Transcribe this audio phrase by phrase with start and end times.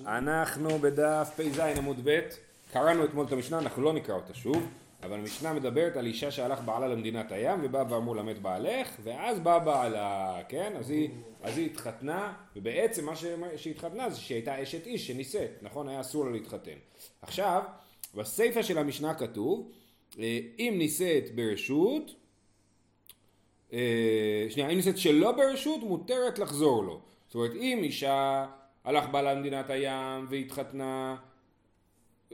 [0.00, 2.20] אנחנו בדף פ"ז עמוד ב',
[2.72, 4.66] קראנו אתמול את המשנה, אנחנו לא נקרא אותה שוב,
[5.02, 9.58] אבל המשנה מדברת על אישה שהלך בעלה למדינת הים ובא ואמרו למת בעלך, ואז בא
[9.58, 10.72] בעלה, כן?
[10.78, 11.10] אז היא,
[11.42, 13.16] אז היא התחתנה, ובעצם מה
[13.56, 15.88] שהיא התחתנה זה שהיא הייתה אשת איש שנישאת, נכון?
[15.88, 16.76] היה אסור לה להתחתן.
[17.22, 17.62] עכשיו,
[18.14, 19.70] בסיפא של המשנה כתוב,
[20.18, 22.14] אה, אם נישאת ברשות,
[23.72, 27.00] אה, שנייה, אם נישאת שלא ברשות, מותרת לחזור לו.
[27.26, 28.46] זאת אומרת, אם אישה...
[28.84, 31.16] הלך בעלה למדינת הים והתחתנה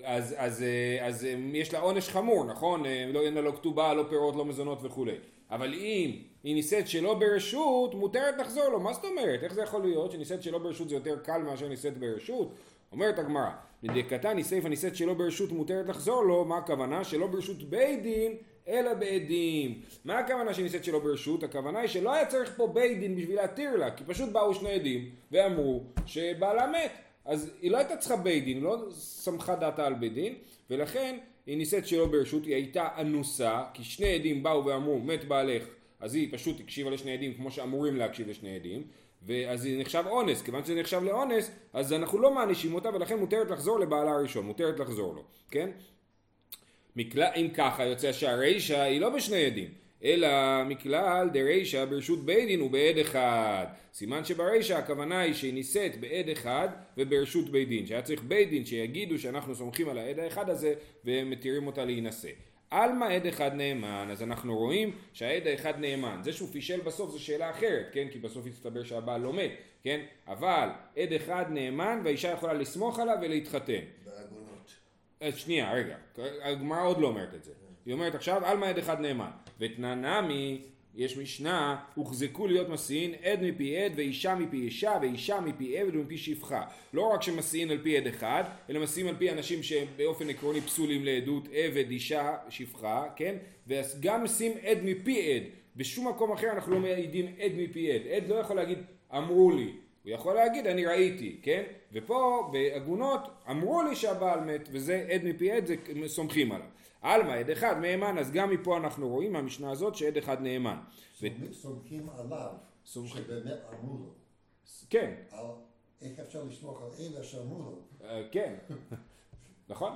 [0.05, 2.87] אז, אז, אה, אז, אה, יש לה עונש חמור, נכון?
[2.87, 5.15] אה, לא אין לה לא כתובה, לא פירות, לא מזונות וכולי.
[5.51, 8.81] אבל אם היא נישאת שלא ברשות, מותרת לחזור לו.
[8.81, 9.43] מה זאת אומרת?
[9.43, 12.55] איך זה יכול להיות שנישאת שלא ברשות זה יותר קל מאשר נישאת ברשות?
[12.93, 13.51] אומרת הגמרא,
[13.83, 17.05] לדקתה נישאת נישאת שלא ברשות מותרת לחזור לו, מה הכוונה?
[17.05, 18.37] שלא ברשות בית דין
[18.69, 19.81] אלא בעדים.
[20.05, 21.43] מה הכוונה שנישאת שלא ברשות?
[21.43, 24.71] הכוונה היא שלא היה צריך פה בית דין בשביל להתיר לה, כי פשוט באו שני
[24.71, 26.93] עדים ואמרו שבעלה מת.
[27.25, 30.35] אז היא לא הייתה צריכה בית דין, לא סמכה דעתה על בית דין,
[30.71, 35.65] ולכן היא נישאת שלא ברשות, היא הייתה אנוסה, כי שני עדים באו ואמרו מת בעלך,
[36.01, 38.83] אז היא פשוט הקשיבה לשני עדים כמו שאמורים להקשיב לשני עדים,
[39.23, 43.51] ואז זה נחשב אונס, כיוון שזה נחשב לאונס, אז אנחנו לא מענישים אותה ולכן מותרת
[43.51, 45.71] לחזור לבעלה הראשון, מותרת לחזור לו, כן?
[46.97, 49.69] מכלל, אם ככה יוצא שהרישא היא לא בשני עדים,
[50.05, 50.29] אלא
[50.65, 53.67] מכלל דרישא ברשות בית דין ובעד אחד.
[53.95, 58.65] סימן שברישא הכוונה היא שהיא נישאת בעד אחד וברשות בית דין, שהיה צריך בית דין
[58.65, 60.75] שיגידו שאנחנו סומכים על העד האחד הזה
[61.05, 62.29] והם מתירים אותה להינשא.
[62.71, 66.21] עלמא עד אחד נאמן, אז אנחנו רואים שהעד האחד נאמן.
[66.25, 68.09] זה שהוא פישל בסוף זו שאלה אחרת, כן?
[68.13, 69.51] כי בסוף יסתבר שהבעל לא מת,
[69.85, 70.01] כן?
[70.29, 73.81] אבל עד אחד נאמן והאישה יכולה לסמוך עליו ולהתחתן.
[75.23, 75.97] אה, שנייה, רגע,
[76.43, 77.53] הגמרא עוד לא אומרת את זה.
[77.87, 79.31] היא אומרת עכשיו, עלמא עד אחד נאמן.
[79.59, 80.63] ותננמי,
[80.95, 86.19] יש משנה, הוחזקו להיות מסיעין עד מפי עד ואישה מפי אישה ואישה מפי עבד ומפי
[86.19, 86.63] שפחה.
[86.93, 91.05] לא רק שמסיעין על פי עד אחד, אלא מסיעים על פי אנשים שבאופן עקרוני פסולים
[91.05, 93.37] לעדות, עבד, אישה, שפחה, כן?
[93.67, 95.43] וגם מסיעים עד מפי עד.
[95.77, 98.01] בשום מקום אחר אנחנו לא מעידים עד מפי עד.
[98.07, 98.79] עד לא יכול להגיד
[99.17, 99.73] אמרו לי.
[100.05, 101.63] הוא יכול להגיד אני ראיתי, כן?
[101.93, 105.75] ופה בעגונות אמרו לי שהבעל מת וזה עד מפי עד, זה
[106.07, 106.67] סומכים עליו.
[107.03, 110.79] עלמא עד אחד נאמן, אז גם מפה אנחנו רואים מהמשנה הזאת שעד אחד נאמן.
[111.53, 112.53] סומכים עליו,
[112.85, 114.15] שבאמת אמרו לו.
[114.91, 115.15] כן.
[116.03, 117.79] איך אפשר לסמוך על אלה שאמרו לו?
[118.05, 118.55] אה, כן,
[119.69, 119.93] נכון?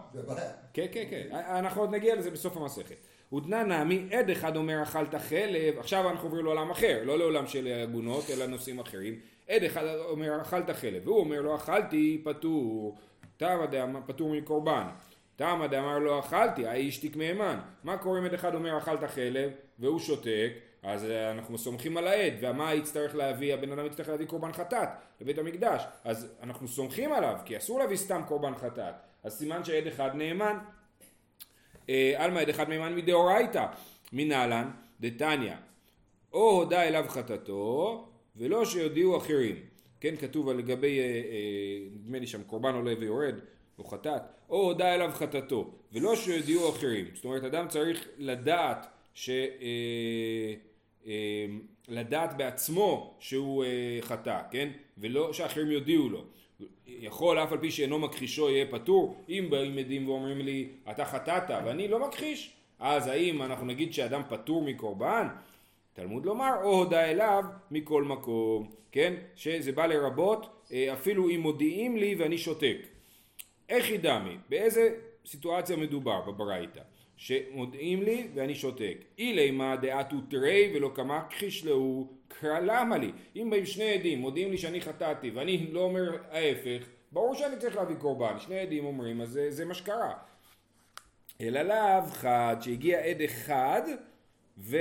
[0.72, 2.96] כן, כן, כן, אנחנו עוד נגיע לזה בסוף המסכת.
[3.34, 7.66] ותנא נעמי עד אחד אומר אכלת חלב, עכשיו אנחנו עוברים לעולם אחר, לא לעולם של
[7.66, 9.20] עגונות אלא נושאים אחרים.
[9.48, 12.98] עד אחד אומר אכלת חלב, והוא אומר לא אכלתי פטור,
[13.36, 14.86] תמה דאמר פטור מקורבן.
[15.36, 17.58] תמה דאמר לא אכלתי, האיש תיק מהימן.
[17.84, 22.32] מה קורה אם עד אחד אומר אכלת חלב והוא שותק, אז אנחנו סומכים על העד,
[22.40, 24.88] ומה יצטרך להביא, הבן אדם יצטרך להביא קורבן חטאת
[25.20, 29.86] לבית המקדש, אז אנחנו סומכים עליו, כי אסור להביא סתם קורבן חטאת, אז סימן שעד
[29.86, 30.58] אחד נאמן.
[31.88, 33.66] אה, עלמא עד אחד נאמן מדאורייתא,
[34.12, 35.54] מנהלן דתניא,
[36.32, 39.56] או הודה אליו חטאתו, ולא שיודיעו אחרים.
[40.00, 41.20] כן, כתוב לגבי, אה, אה,
[41.94, 43.34] נדמה לי שם קורבן עולה ויורד,
[43.78, 47.04] או חטאת, או הודה אליו חטאתו, ולא שיודיעו אחרים.
[47.14, 49.30] זאת אומרת, אדם צריך לדעת ש...
[51.88, 53.64] לדעת בעצמו שהוא
[54.00, 54.68] חטא, כן?
[54.98, 56.24] ולא שאחרים יודיעו לו.
[56.86, 61.50] יכול אף על פי שאינו מכחישו יהיה פטור, אם באים עדים ואומרים לי אתה חטאת
[61.64, 65.28] ואני לא מכחיש, אז האם אנחנו נגיד שאדם פטור מקורבן?
[65.94, 69.14] תלמוד לומר או הודה אליו מכל מקום, כן?
[69.34, 72.76] שזה בא לרבות אה, אפילו אם מודיעים לי ואני שותק.
[73.68, 74.36] איך ידמי?
[74.48, 74.94] באיזה
[75.26, 76.80] סיטואציה מדובר בברייתא?
[77.16, 78.96] שמודיעים לי ואני שותק.
[79.18, 83.12] אילי מה דעתו תרי ולא כמה כחיש להו קרא למה לי?
[83.36, 87.76] אם באים שני עדים מודיעים לי שאני חטאתי ואני לא אומר ההפך, ברור שאני צריך
[87.76, 88.38] להביא קורבן.
[88.38, 90.14] שני עדים אומרים אז זה, זה מה שקרה.
[91.40, 93.82] אלא לאו חד שהגיע עד אחד
[94.58, 94.76] ו...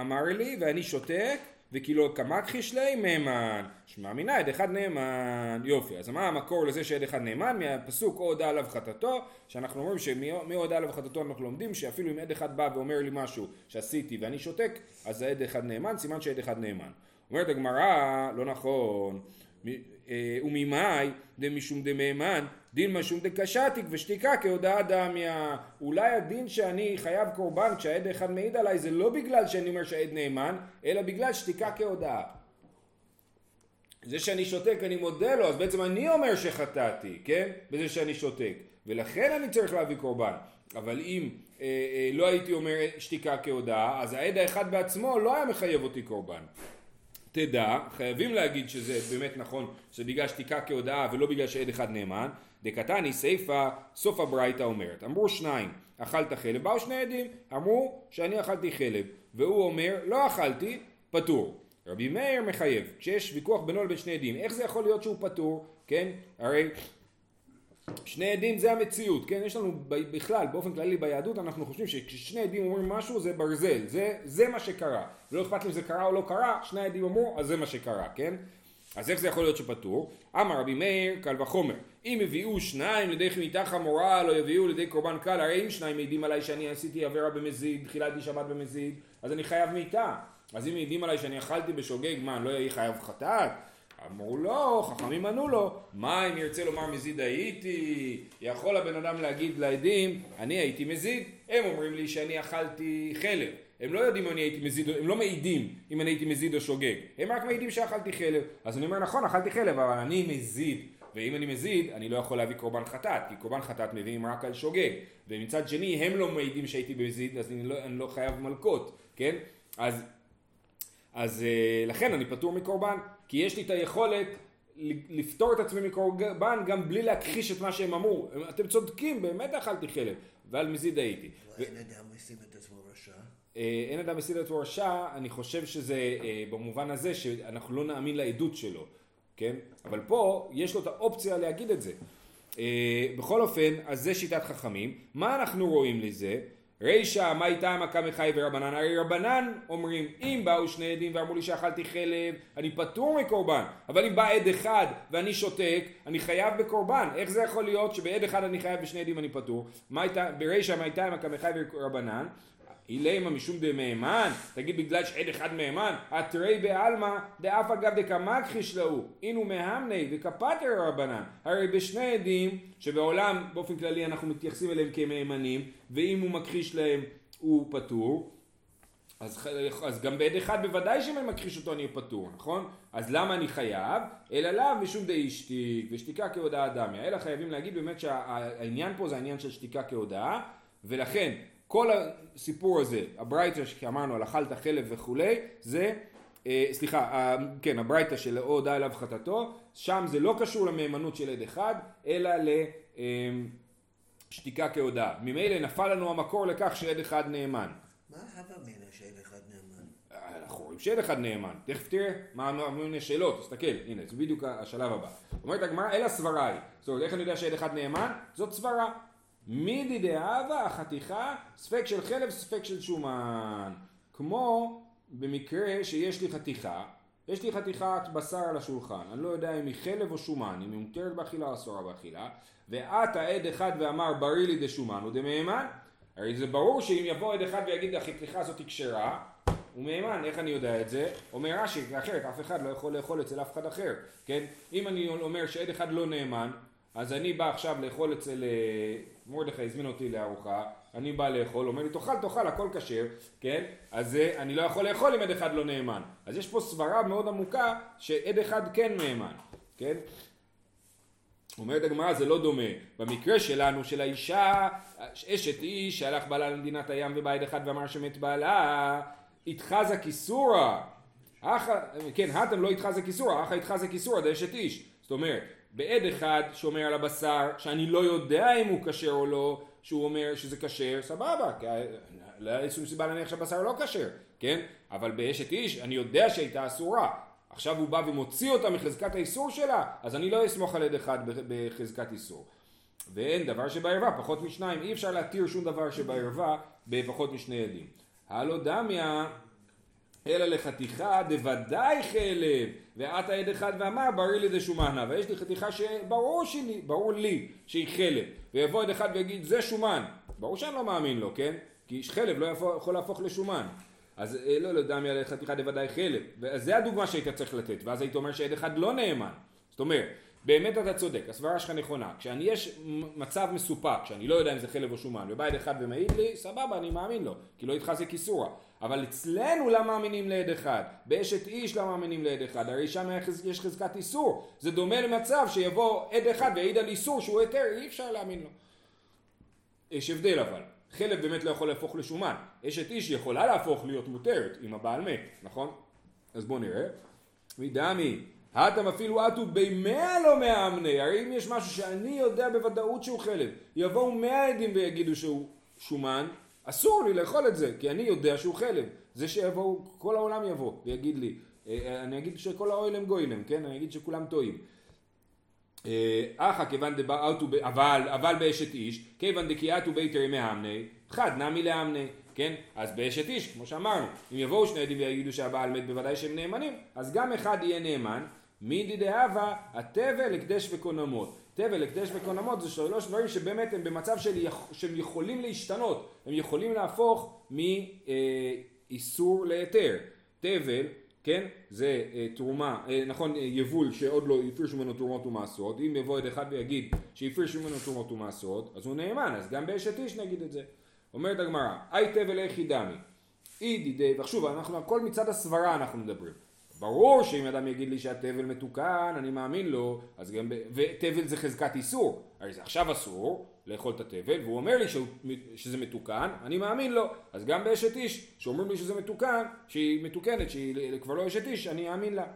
[0.00, 1.38] אמר לי ואני שותק
[1.72, 3.64] וכאילו כמה חישלי מהימן.
[3.86, 8.48] שמע מנהד אחד נאמן יופי אז מה המקור לזה שעד אחד נאמן מהפסוק או הודה
[8.48, 12.68] עליו חטאתו שאנחנו אומרים שמי הודה עליו חטאתו אנחנו לומדים שאפילו אם עד אחד בא
[12.74, 16.90] ואומר לי משהו שעשיתי ואני שותק אז העד אחד נאמן סימן שעד אחד נאמן
[17.30, 19.20] אומרת הגמרא לא נכון
[20.08, 28.06] וממאי דמשום דמהימן דין משום דקשתיק ושתיקה כהודאה דמיה אולי הדין שאני חייב קורבן כשהעד
[28.06, 32.22] אחד מעיד עליי זה לא בגלל שאני אומר שהעד נאמן אלא בגלל שתיקה כהודאה.
[34.02, 37.48] זה שאני שותק אני מודה לו אז בעצם אני אומר שחטאתי כן?
[37.70, 38.54] בזה שאני שותק.
[38.86, 40.32] ולכן אני צריך להביא קורבן.
[40.76, 41.28] אבל אם
[41.60, 46.02] אה, אה, לא הייתי אומר שתיקה כהודאה אז העד האחד בעצמו לא היה מחייב אותי
[46.02, 46.42] קורבן
[47.32, 52.28] תדע, חייבים להגיד שזה באמת נכון, שבגלל שתיקה כהודאה ולא בגלל שעד אחד נאמן,
[52.62, 58.72] דקתני סיפא סוף הברייתא אומרת, אמרו שניים, אכלת חלב, באו שני עדים, אמרו שאני אכלתי
[58.72, 60.78] חלב, והוא אומר לא אכלתי,
[61.10, 61.60] פטור.
[61.86, 65.66] רבי מאיר מחייב, כשיש ויכוח בינו לבין שני עדים, איך זה יכול להיות שהוא פטור,
[65.86, 66.08] כן?
[66.38, 66.68] הרי
[68.04, 69.40] שני עדים זה המציאות, כן?
[69.44, 74.14] יש לנו בכלל, באופן כללי ביהדות, אנחנו חושבים שכששני עדים אומרים משהו זה ברזל, זה,
[74.24, 75.06] זה מה שקרה.
[75.32, 77.66] ולא אכפת לי אם זה קרה או לא קרה, שני עדים אמרו, אז זה מה
[77.66, 78.34] שקרה, כן?
[78.96, 80.12] אז איך זה יכול להיות שפטור?
[80.36, 81.74] אמר רבי מאיר, קל וחומר.
[82.04, 86.24] אם הביאו שניים לידי חימיתה חמורה, לא יביאו לידי קורבן קל, הרי אם שניים מעידים
[86.24, 90.14] עליי שאני עשיתי עבירה במזיד, חיללתי שבת במזיד, אז אני חייב מיתה.
[90.54, 93.50] אז אם מעידים עליי שאני אכלתי בשוגג, מה, אני לא אהיה חייב חטאת?
[94.10, 98.20] אמרו לו, חכמים ענו לו, מה אם ירצה לומר מזיד הייתי?
[98.40, 103.48] יכול הבן אדם להגיד לעדים, אני הייתי מזיד, הם אומרים לי שאני אכלתי חלב.
[103.80, 106.60] הם לא יודעים אם אני הייתי מזיד, הם לא מעידים אם אני הייתי מזיד או
[106.60, 108.42] שוגג, הם רק מעידים שאכלתי חלב.
[108.64, 110.86] אז אני אומר, נכון, אכלתי חלב, אבל אני מזיד.
[111.14, 114.54] ואם אני מזיד, אני לא יכול להביא קורבן חטאת, כי קורבן חטאת מביאים רק על
[114.54, 114.90] שוגג.
[115.28, 119.36] ומצד שני, הם לא מעידים שהייתי מזיד, אז אני לא, אני לא חייב מלקות, כן?
[119.78, 120.02] אז,
[121.14, 122.96] אז אה, לכן אני פטור מקורבן.
[123.28, 124.26] כי יש לי את היכולת
[125.10, 128.28] לפתור את עצמי מקורבן גם בלי להכחיש את מה שהם אמרו.
[128.48, 130.14] אתם צודקים, באמת אכלתי חלב,
[130.50, 131.30] ועל מזיד הייתי.
[131.58, 133.12] אין אדם משים את עצמו רשע?
[133.56, 137.84] אה, אין אדם משים את עצמו רשע, אני חושב שזה אה, במובן הזה שאנחנו לא
[137.84, 138.86] נאמין לעדות שלו,
[139.36, 139.56] כן?
[139.84, 141.92] אבל פה יש לו את האופציה להגיד את זה.
[142.58, 144.98] אה, בכל אופן, אז זה שיטת חכמים.
[145.14, 146.40] מה אנחנו רואים לזה?
[146.82, 148.74] רישא מאי תמא קמחי ורבנן?
[148.74, 153.64] הרי רבנן אומרים אם באו שני עדים ואמרו לי שאכלתי חלב אני פטור מקורבן.
[153.88, 157.08] אבל אם בא עד אחד ואני שותק אני חייב בקורבן.
[157.16, 159.66] איך זה יכול להיות שבעד אחד אני חייב בשני עדים אני פטור?
[160.38, 162.26] ברישא מאי תמא קמחי ורבנן
[162.88, 169.44] אילמה משום דמהימן, תגיד בגלל שעד אחד מהימן, אתרי בעלמא דאף אגב דקמכחיש להו, אינו
[169.44, 171.22] מהמני וכפתר רבנן.
[171.44, 177.00] הרי בשני עדים, שבעולם באופן כללי אנחנו מתייחסים אליהם כמהימנים, ואם הוא מכחיש להם
[177.38, 178.38] הוא פטור,
[179.20, 179.48] אז,
[179.84, 182.70] אז גם בעד אחד בוודאי שאם אני מכחיש אותו אני פטור, נכון?
[182.92, 184.02] אז למה אני חייב?
[184.32, 187.04] אלא לאו משום דאישתיק ושתיקה כהודאה דמיה.
[187.04, 190.40] אלא חייבים להגיד באמת שהעניין פה זה העניין של שתיקה כהודאה,
[190.84, 191.34] ולכן
[191.68, 191.88] כל
[192.34, 195.92] הסיפור הזה, הברייתא שאמרנו על אכלת חלב וכולי, זה,
[196.46, 201.16] אה, סליחה, אה, כן, הברייתא של או הודה אליו חטאתו, שם זה לא קשור למהימנות
[201.16, 201.74] של עד אחד,
[202.06, 202.30] אלא
[204.30, 205.14] לשתיקה אה, כהודאה.
[205.22, 207.68] ממילא נפל לנו המקור לכך שעד אחד נאמן.
[208.10, 209.84] מה הווה מינא שעד אחד נאמן?
[210.12, 211.54] אה, אנחנו רואים שעד אחד נאמן.
[211.64, 215.08] תכף תראה מה מיני שאלות, תסתכל, הנה, זה בדיוק השלב הבא.
[215.44, 216.60] אומרת הגמרא, אלא סברה היא.
[216.80, 218.12] זאת אומרת, איך אני יודע שעד אחד נאמן?
[218.34, 219.07] זאת סברה.
[219.48, 223.72] מידי דאבה החתיכה ספק של חלב ספק של שומן
[224.12, 226.84] כמו במקרה שיש לי חתיכה
[227.28, 230.72] יש לי חתיכת בשר על השולחן אני לא יודע אם היא חלב או שומן אם
[230.72, 232.28] היא מותרת באכילה או אסורה באכילה
[232.68, 235.66] ואת העד אחד ואמר בריא לי דשומן הוא דמהימן
[236.16, 239.24] הרי זה ברור שאם יבוא עד אחד ויגיד החתיכה הזאת כשרה
[239.74, 241.12] הוא מהימן, איך אני יודע את זה?
[241.32, 243.94] אומר רש"י, אחרת אף אחד לא יכול לאכול אצל אף אחד אחר,
[244.26, 244.44] כן?
[244.72, 246.50] אם אני אומר שעד אחד לא נאמן,
[246.94, 248.48] אז אני בא עכשיו לאכול אצל אה,
[249.28, 250.64] מרדכי הזמין אותי לארוחה,
[250.94, 253.04] אני בא לאכול, אומר לי תאכל תאכל הכל כשר,
[253.40, 253.64] כן?
[253.90, 256.02] אז זה, אני לא יכול לאכול אם עד אחד לא נאמן.
[256.26, 259.34] אז יש פה סברה מאוד עמוקה שעד אחד כן נאמן,
[259.76, 259.96] כן?
[261.58, 262.62] אומרת הגמרא זה לא דומה.
[262.98, 264.68] במקרה שלנו של האישה,
[265.34, 269.00] אשת איש שהלך בעלה למדינת הים ובא עד אחד ואמר שמת בעלה,
[269.46, 270.80] התחזה כיסורא.
[272.14, 274.84] כן, האטם לא התחזה כיסורא, אחא התחזה כיסורא דאשת איש.
[275.02, 275.42] זאת אומרת,
[275.78, 280.34] בעד אחד שומר על הבשר, שאני לא יודע אם הוא כשר או לא, שהוא אומר
[280.34, 281.52] שזה כשר, סבבה,
[282.38, 284.08] לא היה שום סיבה להניח שהבשר לא כשר,
[284.40, 284.60] כן?
[284.90, 287.10] אבל באשת איש אני יודע שהייתה אסורה.
[287.50, 291.18] עכשיו הוא בא ומוציא אותה מחזקת האיסור שלה, אז אני לא אסמוך על עד אחד
[291.48, 292.46] בחזקת איסור.
[293.14, 296.56] ואין דבר שבערווה, פחות משניים, אי אפשר להתיר שום דבר שבערווה
[296.86, 297.86] בפחות משני עדים.
[298.28, 299.26] הלא דמיה
[300.28, 306.44] אלא לחתיכה דוודאי חלב, ואת העד אחד ואמר בריא לי דשומנה, ויש לי חתיכה שברור
[306.44, 310.04] שלי, ברור לי שהיא חלב, ויבוא עד אחד ויגיד זה שומן,
[310.38, 311.54] ברור שאני לא מאמין לו, כן?
[311.88, 313.66] כי חלב לא יכול להפוך לשומן.
[314.16, 317.54] אז אה, לא, לא יודע מי על חתיכה דוודאי חלב, אז זה הדוגמה שהיית צריך
[317.54, 319.32] לתת, ואז היית אומר שעד אחד לא נאמן.
[319.70, 320.08] זאת אומרת,
[320.44, 322.12] באמת אתה צודק, הסברה שלך נכונה.
[322.18, 322.78] כשאני יש
[323.16, 326.36] מצב מסופק, שאני לא יודע אם זה חלב או שומן, ובא עד אחד ומעיד לי,
[326.36, 328.48] סבבה, אני מאמין לו, כי לא התחזק איסורה.
[328.82, 333.08] אבל אצלנו לא מאמינים לעד אחד, באשת איש לא מאמינים לעד אחד, הרי שם
[333.44, 337.86] יש חזקת איסור, זה דומה למצב שיבוא עד אחד ויעיד על איסור שהוא היתר, אי
[337.86, 338.48] אפשר להאמין לו.
[339.90, 342.34] יש הבדל אבל, חלב באמת לא יכול להפוך לשומן,
[342.68, 345.70] אשת איש יכולה להפוך להיות מותרת אם הבעל מת, נכון?
[346.34, 346.86] אז בואו נראה.
[347.58, 348.20] מדמי,
[348.54, 353.50] הטם אפילו עטו במאה לא מאמני, הרי אם יש משהו שאני יודע בוודאות שהוא חלב,
[353.76, 356.26] יבואו מאה עדים ויגידו שהוא שומן,
[356.68, 358.84] אסור לי לאכול את זה, כי אני יודע שהוא חלב.
[359.14, 361.34] זה שיבואו, כל העולם יבוא ויגיד לי,
[361.68, 363.64] אה, אני אגיד שכל האוהל הם גוילם, כן?
[363.64, 364.58] אני אגיד שכולם טועים.
[365.86, 372.06] אה, אחא כיוון דבעתו, אבל, אבל באשת איש, כיוון דקיעתו ביתר מאמני, חד נמי לאמני,
[372.34, 372.54] כן?
[372.76, 376.72] אז באשת איש, כמו שאמרנו, אם יבואו שני עדים ויגידו שהבעל מת בוודאי שהם נאמנים,
[376.94, 378.26] אז גם אחד יהיה נאמן,
[378.62, 381.38] מידי דהבה, התבל, הקדש וקונמות.
[381.58, 386.72] תבל, הקדש וקונמות זה שלוש דברים שבאמת הם במצב של, שהם יכולים להשתנות, הם יכולים
[386.72, 389.98] להפוך מאיסור להיתר.
[390.40, 390.86] תבל
[391.24, 391.46] כן?
[391.70, 396.18] זה אה, תרומה, אה, נכון, אה, יבול שעוד לא הפרישו ממנו תרומות ומעשרות, אם יבוא
[396.18, 400.42] עד אחד ויגיד שהפרישו ממנו תרומות ומעשרות, אז הוא נאמן, אז גם באשת איש נגיד
[400.42, 400.62] את זה.
[401.14, 402.94] אומרת הגמרא, אי תבל איכי דמי,
[403.60, 406.32] אי דידי, ושוב, אנחנו הכל מצד הסברה אנחנו מדברים.
[406.78, 410.52] ברור שאם אדם יגיד לי שהתבל מתוקן, אני מאמין לו, אז גם.
[410.74, 415.06] ותבל זה חזקת איסור, הרי זה עכשיו אסור לאכול את התבל, והוא אומר לי שהוא,
[415.54, 420.50] שזה מתוקן, אני מאמין לו, אז גם באשת איש, שאומרים לי שזה מתוקן, שהיא מתוקנת,
[420.50, 422.26] שהיא כבר לא אשת איש, אני אאמין לה.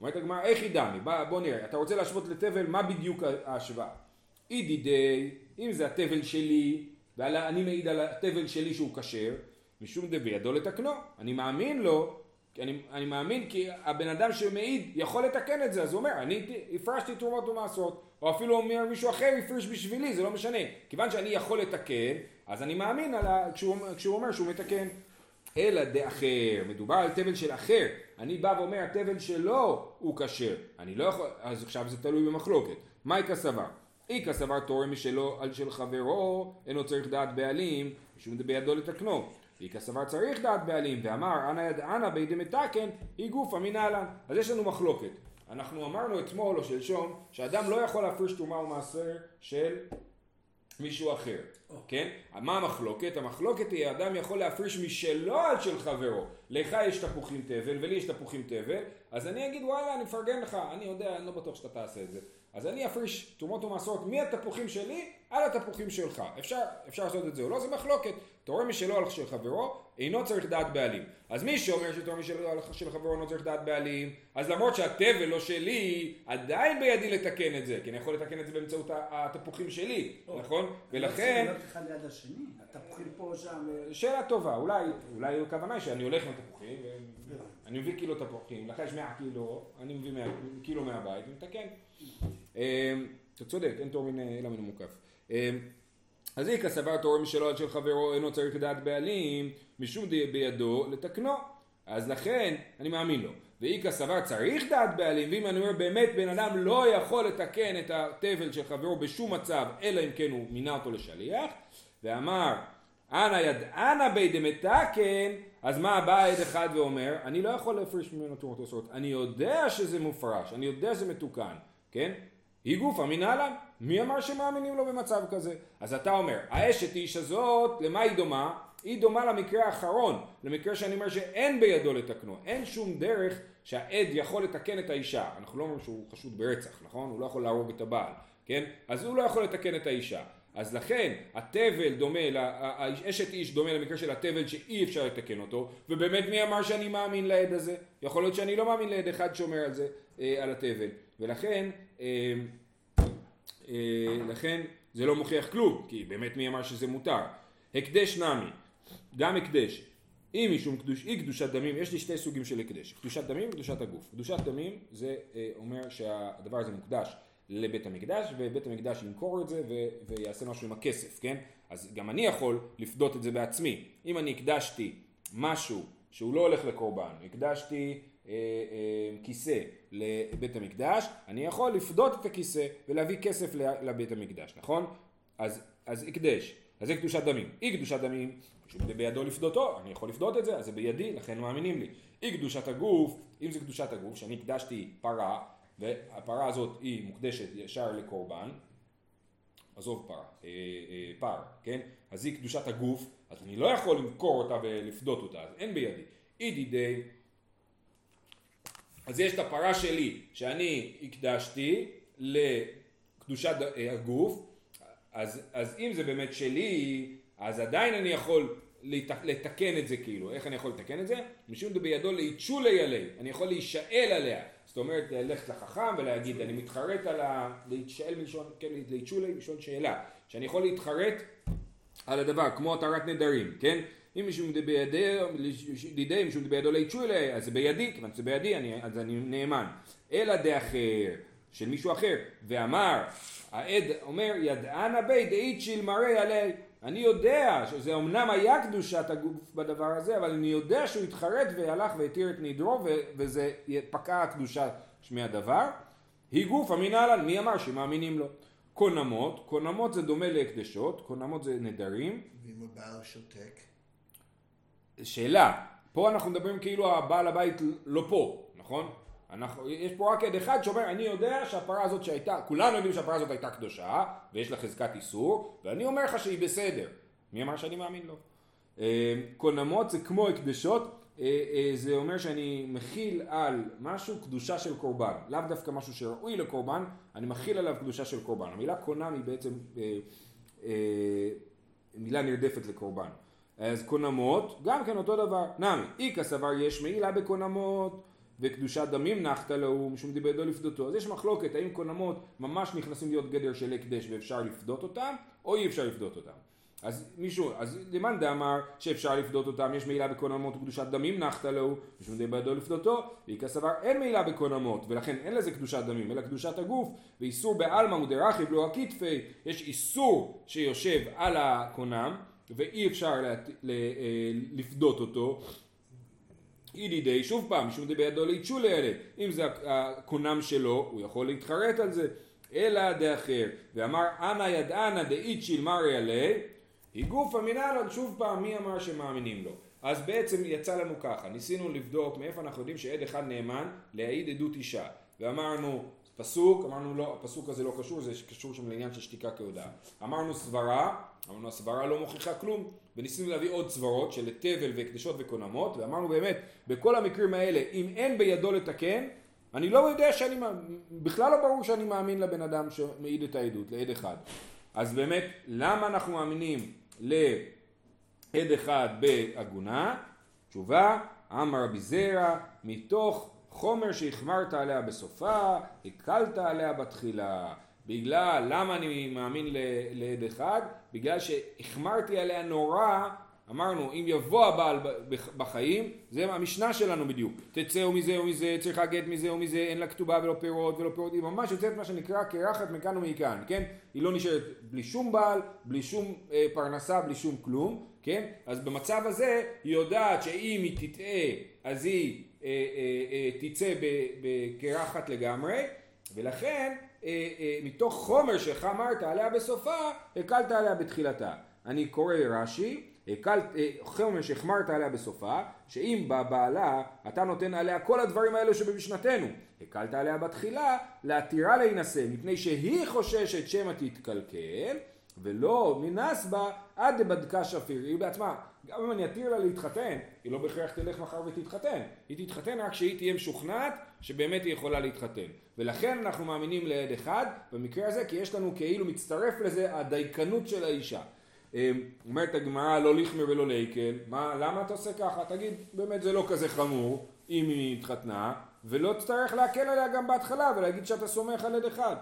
[0.00, 0.98] אומרת הגמרא, איך היא דמי?
[1.30, 3.88] בוא נראה, אתה רוצה להשוות לתבל, מה בדיוק ההשוואה?
[4.50, 6.86] אידי די, אם זה התבל שלי,
[7.18, 9.34] ואני מעיד על התבל שלי שהוא כשר,
[9.80, 12.17] משום דבידו לתקנו, אני מאמין לו
[12.60, 16.60] אני, אני מאמין כי הבן אדם שמעיד יכול לתקן את זה, אז הוא אומר, אני
[16.74, 20.58] הפרשתי תרומות ומעשרות, או אפילו אומר מישהו אחר הפריש בשבילי, זה לא משנה.
[20.88, 22.14] כיוון שאני יכול לתקן,
[22.46, 23.52] אז אני מאמין ה...
[23.54, 24.88] כשהוא, כשהוא אומר שהוא מתקן.
[25.56, 27.86] אלא דאחר, מדובר על תבל של אחר,
[28.18, 32.76] אני בא ואומר התבל שלו הוא כשר, אני לא יכול, אז עכשיו זה תלוי במחלוקת.
[33.16, 33.66] איכא סבר?
[34.10, 39.28] איכא סבר תורם משלו על של חברו, אינו צריך דעת בעלים, משום בידו לתקנו.
[39.60, 42.88] ואיכא סבר צריך דעת בעלים, ואמר אנא ידענה בידי מתקן,
[43.18, 44.06] היא גופה מנהלן.
[44.28, 45.10] אז יש לנו מחלוקת.
[45.50, 49.76] אנחנו אמרנו אתמול או שלשום, שאדם לא יכול להפריש תרומה ומעשר של
[50.80, 51.38] מישהו אחר,
[51.70, 51.74] oh.
[51.88, 52.08] כן?
[52.34, 53.16] מה המחלוקת?
[53.16, 56.26] המחלוקת היא אדם יכול להפריש משלו על של חברו.
[56.50, 60.56] לך יש תפוחים תבל ולי יש תפוחים תבל, אז אני אגיד וואלה אני מפרגן לך,
[60.72, 62.20] אני יודע, אני לא בטוח שאתה תעשה את זה.
[62.52, 66.22] אז אני אפריש תרומות ומעשרות מהתפוחים שלי על התפוחים שלך.
[66.38, 68.14] אפשר, אפשר לעשות את זה או לא, זה מחלוקת.
[68.44, 71.02] תורם משלו על של חברו, אינו צריך דעת בעלים.
[71.28, 75.24] אז מי שאומר שתורם משלו על של חברו אינו צריך דעת בעלים, אז למרות שהתבל
[75.24, 79.70] לא שלי, עדיין בידי לתקן את זה, כי אני יכול לתקן את זה באמצעות התפוחים
[79.70, 80.76] שלי, נכון?
[80.92, 81.46] ולכן...
[82.74, 83.68] התפוחים פה שם...
[83.70, 86.78] אה, שאלה טובה, אולי, אולי הכוונה היא שאני הולך עם התפוחים,
[87.64, 90.26] ואני מביא קילו תפוחים, לך יש 100 קילו, אני מביא 100,
[90.62, 91.66] קילו מהבית ומתקן.
[92.56, 92.62] אמ,
[93.34, 95.07] אתה צודק, אין תור מן אלא מן המוקף.
[95.30, 95.58] אמ,
[96.36, 101.34] אז איכא סבר תורם משלו עד של חברו אינו צריך לדעת בעלים משום בידו לתקנו.
[101.86, 103.30] אז לכן אני מאמין לו.
[103.60, 107.90] ואיכא סבר צריך דעת בעלים ואם אני אומר באמת בן אדם לא יכול לתקן את
[107.90, 111.50] התבל של חברו בשום מצב אלא אם כן הוא מינה אותו לשליח
[112.02, 112.54] ואמר
[113.12, 115.32] אנא ידענה בי דמתקן
[115.62, 117.16] אז מה בא עד אחד ואומר?
[117.24, 121.54] אני לא יכול להפריש ממנו תרומות עושות אני יודע שזה מופרש אני יודע שזה מתוקן
[121.90, 122.12] כן
[122.64, 123.52] היא גופה מנהלן.
[123.80, 125.54] מי אמר שמאמינים לו במצב כזה?
[125.80, 128.58] אז אתה אומר, האשת איש הזאת, למה היא דומה?
[128.84, 134.44] היא דומה למקרה האחרון, למקרה שאני אומר שאין בידו לתקנו, אין שום דרך שהעד יכול
[134.44, 135.30] לתקן את האישה.
[135.38, 137.10] אנחנו לא אומרים שהוא חשוד ברצח, נכון?
[137.10, 138.12] הוא לא יכול להרוג את הבעל,
[138.46, 138.64] כן?
[138.88, 140.22] אז הוא לא יכול לתקן את האישה.
[140.54, 142.18] אז לכן התבל דומה,
[143.04, 147.26] אשת איש דומה למקרה של התבל שאי אפשר לתקן אותו, ובאמת מי אמר שאני מאמין
[147.26, 147.76] לעד הזה?
[148.02, 149.86] יכול להיות שאני לא מאמין לעד אחד שאומר על זה,
[150.20, 150.88] אה, על התבל.
[151.20, 151.70] ולכן,
[152.00, 152.34] אה,
[153.68, 153.74] אה,
[154.28, 154.60] לכן
[154.94, 157.20] זה לא מוכיח כלום, כי באמת מי אמר שזה מותר.
[157.74, 158.50] הקדש נמי,
[159.16, 159.82] גם הקדש,
[160.34, 163.80] אם משום קדוש, אי קדושת דמים, יש לי שתי סוגים של הקדש, קדושת דמים וקדושת
[163.80, 164.10] הגוף.
[164.10, 167.16] קדושת דמים זה אה, אומר שהדבר הזה מוקדש
[167.48, 171.36] לבית המקדש, ובית המקדש ימכור את זה ו- ויעשה משהו עם הכסף, כן?
[171.70, 173.84] אז גם אני יכול לפדות את זה בעצמי.
[174.06, 174.92] אם אני הקדשתי
[175.34, 178.00] משהו שהוא לא הולך לקורבן, הקדשתי
[179.22, 179.60] כיסא
[179.92, 184.86] לבית המקדש, אני יכול לפדות את הכיסא ולהביא כסף לבית המקדש, נכון?
[185.38, 187.50] אז, אז הקדש, אז זה קדושת דמים.
[187.62, 188.40] אי קדושת דמים,
[188.96, 191.88] בידו לפדותו, אני יכול לפדות את זה, אז זה בידי, לכן מאמינים לי.
[192.22, 195.44] אי קדושת הגוף, אם זה קדושת הגוף, שאני הקדשתי פרה,
[195.78, 198.48] והפרה הזאת היא מוקדשת ישר לקורבן,
[199.76, 200.48] עזוב פרה, אה,
[200.90, 201.80] אה, פר, כן?
[202.10, 206.02] אז היא קדושת הגוף, אז אני לא יכול למכור אותה ולפדות אותה, אז אין בידי.
[206.40, 207.02] אי דידי
[209.08, 211.86] אז יש את הפרה שלי שאני הקדשתי
[212.18, 213.56] לקדושת
[213.92, 214.46] הגוף,
[215.12, 217.06] אז, אז אם זה באמת שלי,
[217.38, 221.14] אז עדיין אני יכול לת- לתקן את זה כאילו, איך אני יכול לתקן את זה?
[221.48, 227.06] משום דבידו ליצ'ולי עלי, אני יכול להישאל עליה, זאת אומרת ללכת לחכם ולהגיד אני מתחרט
[227.06, 227.52] על ה...
[227.68, 231.22] להתשאל מלשון, כן, ליצ'ולי מלשון שאלה, שאני יכול להתחרט
[232.06, 233.80] על הדבר, כמו התרת נדרים, כן?
[234.20, 234.52] אם משום
[235.94, 239.66] דידי, משום דבידו ליצ'ולי, אז זה בידי, כיוון שזה בידי, אני, אז אני נאמן.
[240.12, 241.14] אלא דאחר,
[241.52, 243.02] של מישהו אחר, ואמר,
[243.52, 249.84] העד אומר, ידענה בי דאיצ'יל מראה עלי, אני יודע שזה אמנם היה קדושת הגוף בדבר
[249.84, 253.52] הזה, אבל אני יודע שהוא התחרט והלך והתיר את נדרו וזה
[253.90, 254.68] פקע הקדושה
[255.00, 255.66] שמי הדבר.
[256.32, 258.26] היא גוף אמינהלן, מי אמר שמאמינים לו?
[258.74, 262.22] קונמות, קונמות זה דומה להקדשות, קונמות זה נדרים.
[262.46, 263.67] ואם הבעל שותק,
[265.02, 268.90] שאלה, פה אנחנו מדברים כאילו הבעל הבית לא פה, נכון?
[269.30, 273.14] אנחנו, יש פה רק עד אחד שאומר, אני יודע שהפרה הזאת שהייתה, כולנו יודעים שהפרה
[273.14, 276.88] הזאת הייתה קדושה, ויש לה חזקת איסור, ואני אומר לך שהיא בסדר.
[277.32, 278.14] מי אמר שאני מאמין לו?
[278.80, 284.76] אה, קונמות זה כמו הקדשות, אה, אה, זה אומר שאני מכיל על משהו קדושה של
[284.76, 288.48] קורבן, לאו דווקא משהו שראוי לקורבן, אני מכיל עליו קדושה של קורבן.
[288.52, 289.50] המילה קונם היא בעצם
[291.94, 293.08] מילה נרדפת לקורבן.
[293.58, 295.44] אז קונמות, גם כן אותו דבר.
[295.58, 298.02] נמי, איכא סבר יש מעילה בקונמות
[298.40, 300.88] וקדושת דמים נחתה לו משום דיבדו לפדותו.
[300.88, 305.56] אז יש מחלוקת האם קונמות ממש נכנסים להיות גדר של הקדש ואפשר לפדות אותם, או
[305.56, 306.30] אי אפשר לפדות אותם.
[306.82, 311.76] אז מישהו, אז למאן דאמר שאפשר לפדות אותם, יש מעילה בקונמות וקדושת דמים נחתה לו,
[312.00, 316.58] משום דיבדו לפדותו, ואיכא סבר אין מעילה בקונמות, ולכן אין לזה קדושת דמים, אלא קדושת
[316.58, 316.88] הגוף,
[317.20, 322.16] ואיסור בעלמא ודרכיב לא הכתפי, יש איסור שיושב על הקונם,
[322.50, 323.48] ואי אפשר להט...
[323.62, 323.70] ל...
[323.70, 325.40] אה, לפדות אותו.
[326.74, 331.92] ידידי, שוב פעם, משום דבידו ליצ'ולי אלה, אם זה הקונם שלו, הוא יכול להתחרט על
[331.92, 332.08] זה,
[332.54, 336.32] אלא דאחר, ואמר אנא ידענא דאיצ'יל מרי עלי,
[336.94, 339.50] היא גופא מנהלן, שוב פעם, מי אמר שמאמינים לו?
[339.82, 344.54] אז בעצם יצא לנו ככה, ניסינו לבדוק מאיפה אנחנו יודעים שעד אחד נאמן להעיד עדות
[344.56, 344.86] אישה,
[345.20, 345.84] ואמרנו
[346.18, 349.68] פסוק, אמרנו לא, הפסוק הזה לא קשור, זה קשור שם לעניין של שתיקה כהודאה.
[350.02, 352.64] אמרנו סברה, אמרנו הסברה לא מוכיחה כלום,
[352.96, 358.18] וניסינו להביא עוד סברות של תבל והקדשות וקונמות, ואמרנו באמת, בכל המקרים האלה, אם אין
[358.18, 359.04] בידו לתקן,
[359.54, 360.36] אני לא יודע שאני,
[360.90, 364.16] בכלל לא ברור שאני מאמין לבן אדם שמעיד את העדות, לעד אחד.
[364.74, 369.96] אז באמת, למה אנחנו מאמינים לעד אחד בעגונה?
[370.48, 371.00] תשובה,
[371.32, 377.54] אמר רבי זרע, מתוך חומר שהחמרת עליה בסופה, הקלת עליה בתחילה.
[377.86, 379.46] בגלל, למה אני מאמין
[379.92, 380.62] לעד אחד?
[380.92, 383.08] בגלל שהחמרתי עליה נורא,
[383.50, 384.78] אמרנו, אם יבוא הבעל
[385.36, 387.32] בחיים, זה המשנה שלנו בדיוק.
[387.52, 391.22] תצאו מזה ומזה, צריכה גט מזה ומזה, אין לה כתובה ולא פירות ולא פירות, היא
[391.22, 393.62] ממש יוצאת מה שנקרא קרחת מכאן ומכאן, כן?
[393.94, 398.24] היא לא נשארת בלי שום בעל, בלי שום אה, פרנסה, בלי שום כלום, כן?
[398.46, 402.24] אז במצב הזה, היא יודעת שאם היא תטעה, אז היא
[403.40, 405.66] תצא ב- בקרחת לגמרי,
[406.14, 409.76] ולכן אה, אה, מתוך חומר שחמרת עליה בסופה,
[410.16, 411.32] הקלת עליה בתחילתה.
[411.66, 418.00] אני קורא רש"י, הקלת, אה, חומר שהחמרת עליה בסופה, שאם בבעלה אתה נותן עליה כל
[418.00, 419.26] הדברים האלו שבמשנתנו,
[419.62, 424.76] הקלת עליה בתחילה, להתירה להינשא, מפני שהיא חוששת שמא תתקלקל,
[425.22, 428.34] ולא מנס בה עד דבדקה שפיר, היא בעצמה,
[428.68, 432.70] גם אם אני אתיר לה להתחתן, היא לא בהכרח תלך מחר ותתחתן, היא תתחתן רק
[432.70, 435.26] כשהיא תהיה משוכנעת שבאמת היא יכולה להתחתן,
[435.58, 440.64] ולכן אנחנו מאמינים לעד אחד, במקרה הזה כי יש לנו כאילו מצטרף לזה הדייקנות של
[440.64, 441.00] האישה.
[441.54, 441.70] אה,
[442.08, 445.24] אומרת הגמרא לא ליחמר ולא ליקל, מה, למה אתה עושה ככה?
[445.28, 450.52] תגיד, באמת זה לא כזה חמור אם היא התחתנה, ולא תצטרך להקל עליה גם בהתחלה
[450.56, 451.96] ולהגיד שאתה סומך על עד אחד.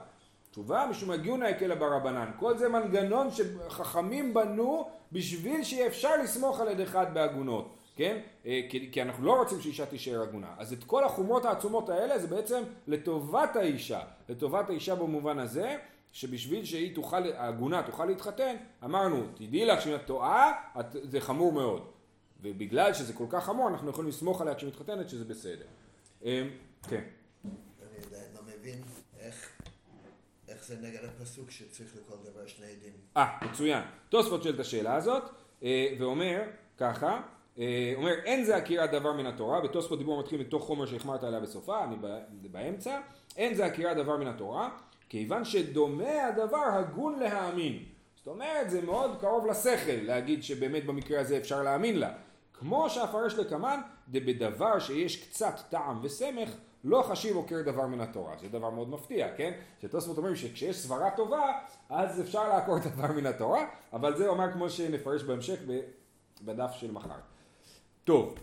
[0.57, 2.31] תשובה משום הגיונא הקלה ברבנן.
[2.38, 8.19] כל זה מנגנון שחכמים בנו בשביל שיהיה אפשר לסמוך על עד אחד בעגונות, כן?
[8.47, 10.55] אה, כי, כי אנחנו לא רוצים שאישה תישאר עגונה.
[10.59, 14.01] אז את כל החומרות העצומות האלה זה בעצם לטובת האישה.
[14.29, 15.77] לטובת האישה במובן הזה,
[16.12, 21.53] שבשביל שהיא תוכל, העגונה תוכל להתחתן, אמרנו, תדעי לך שאם את טועה, את, זה חמור
[21.53, 21.87] מאוד.
[22.42, 25.66] ובגלל שזה כל כך חמור, אנחנו יכולים לסמוך עליה כשהיא מתחתנת שזה בסדר.
[26.25, 26.42] אה,
[26.88, 27.03] כן.
[27.45, 28.83] אני עדיין לא מבין
[30.66, 32.92] זה נגד הפסוק שצריך לכל דבר שני עדים.
[33.16, 33.83] אה, מצוין.
[34.09, 35.22] תוספות שואל את השאלה הזאת,
[35.62, 36.42] אה, ואומר
[36.79, 37.20] ככה,
[37.59, 41.40] אה, אומר אין זה עקירת דבר מן התורה, בתוספות דיבור מתחיל מתוך חומר שהחמרת עליה
[41.40, 41.96] בסופה, אני
[42.48, 43.00] באמצע,
[43.37, 44.70] אין זה עקירת דבר מן התורה,
[45.09, 47.83] כיוון שדומה הדבר הגון להאמין.
[48.16, 52.12] זאת אומרת, זה מאוד קרוב לשכל להגיד שבאמת במקרה הזה אפשר להאמין לה.
[52.52, 56.50] כמו שאפרש לקמן, דבדבר שיש קצת טעם וסמך,
[56.88, 58.35] לא חשיב עוקר דבר מן התורה.
[58.40, 59.53] זה דבר מאוד מפתיע, כן?
[59.83, 61.53] שתוספות אומרים שכשיש סברה טובה,
[61.90, 65.59] אז אפשר לעקור דבר מן התורה, אבל זה אומר כמו שנפרש בהמשך
[66.44, 67.14] בדף של מחר.
[68.05, 68.35] טוב,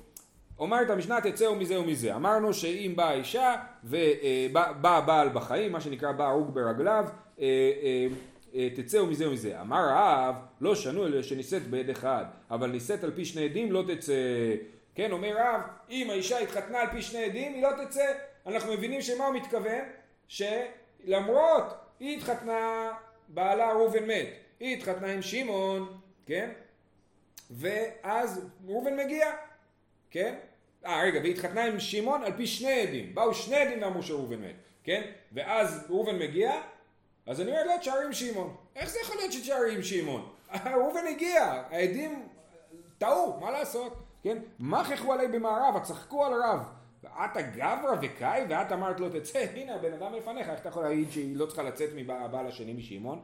[0.59, 2.15] אומרת המשנה תצאו מזה ומזה.
[2.15, 7.05] אמרנו שאם באה אישה ובא הבעל בחיים, מה שנקרא בא הרוג ברגליו,
[7.39, 7.45] אה,
[7.83, 8.07] אה,
[8.55, 9.61] אה, תצאו מזה ומזה.
[9.61, 13.83] אמר האב, לא שנו אלא שנישאת בעד אחד, אבל נישאת על פי שני עדים לא
[13.87, 14.55] תצא.
[14.95, 18.05] כן, אומר רב, אם האישה התחתנה על פי שני עדים, היא לא תצא.
[18.47, 19.85] אנחנו מבינים שמה הוא מתכוון?
[20.27, 22.91] שלמרות היא התחתנה,
[23.27, 24.27] בעלה ראובן מת,
[24.59, 26.49] היא התחתנה עם שמעון, כן?
[27.51, 29.31] ואז ראובן מגיע,
[30.11, 30.35] כן?
[30.85, 34.41] אה רגע, והיא התחתנה עם שמעון על פי שני עדים, באו שני עדים ואמרו שראובן
[34.41, 35.01] מת, כן?
[35.31, 36.61] ואז ראובן מגיע,
[37.25, 40.33] אז אני אומר לא תשארי עם שמעון, איך זה יכול להיות שתשארי עם שמעון?
[40.75, 42.27] ראובן הגיע, העדים
[42.97, 44.37] טעו, מה לעשות, כן?
[44.59, 46.59] מה חכו עלי במערב, צחקו על רב,
[47.03, 51.11] ואת הגברא וקאי ואת אמרת לא תצא, הנה הבן אדם לפניך, איך אתה יכול להגיד
[51.11, 53.21] שהיא לא צריכה לצאת מהבעל השני משמעון?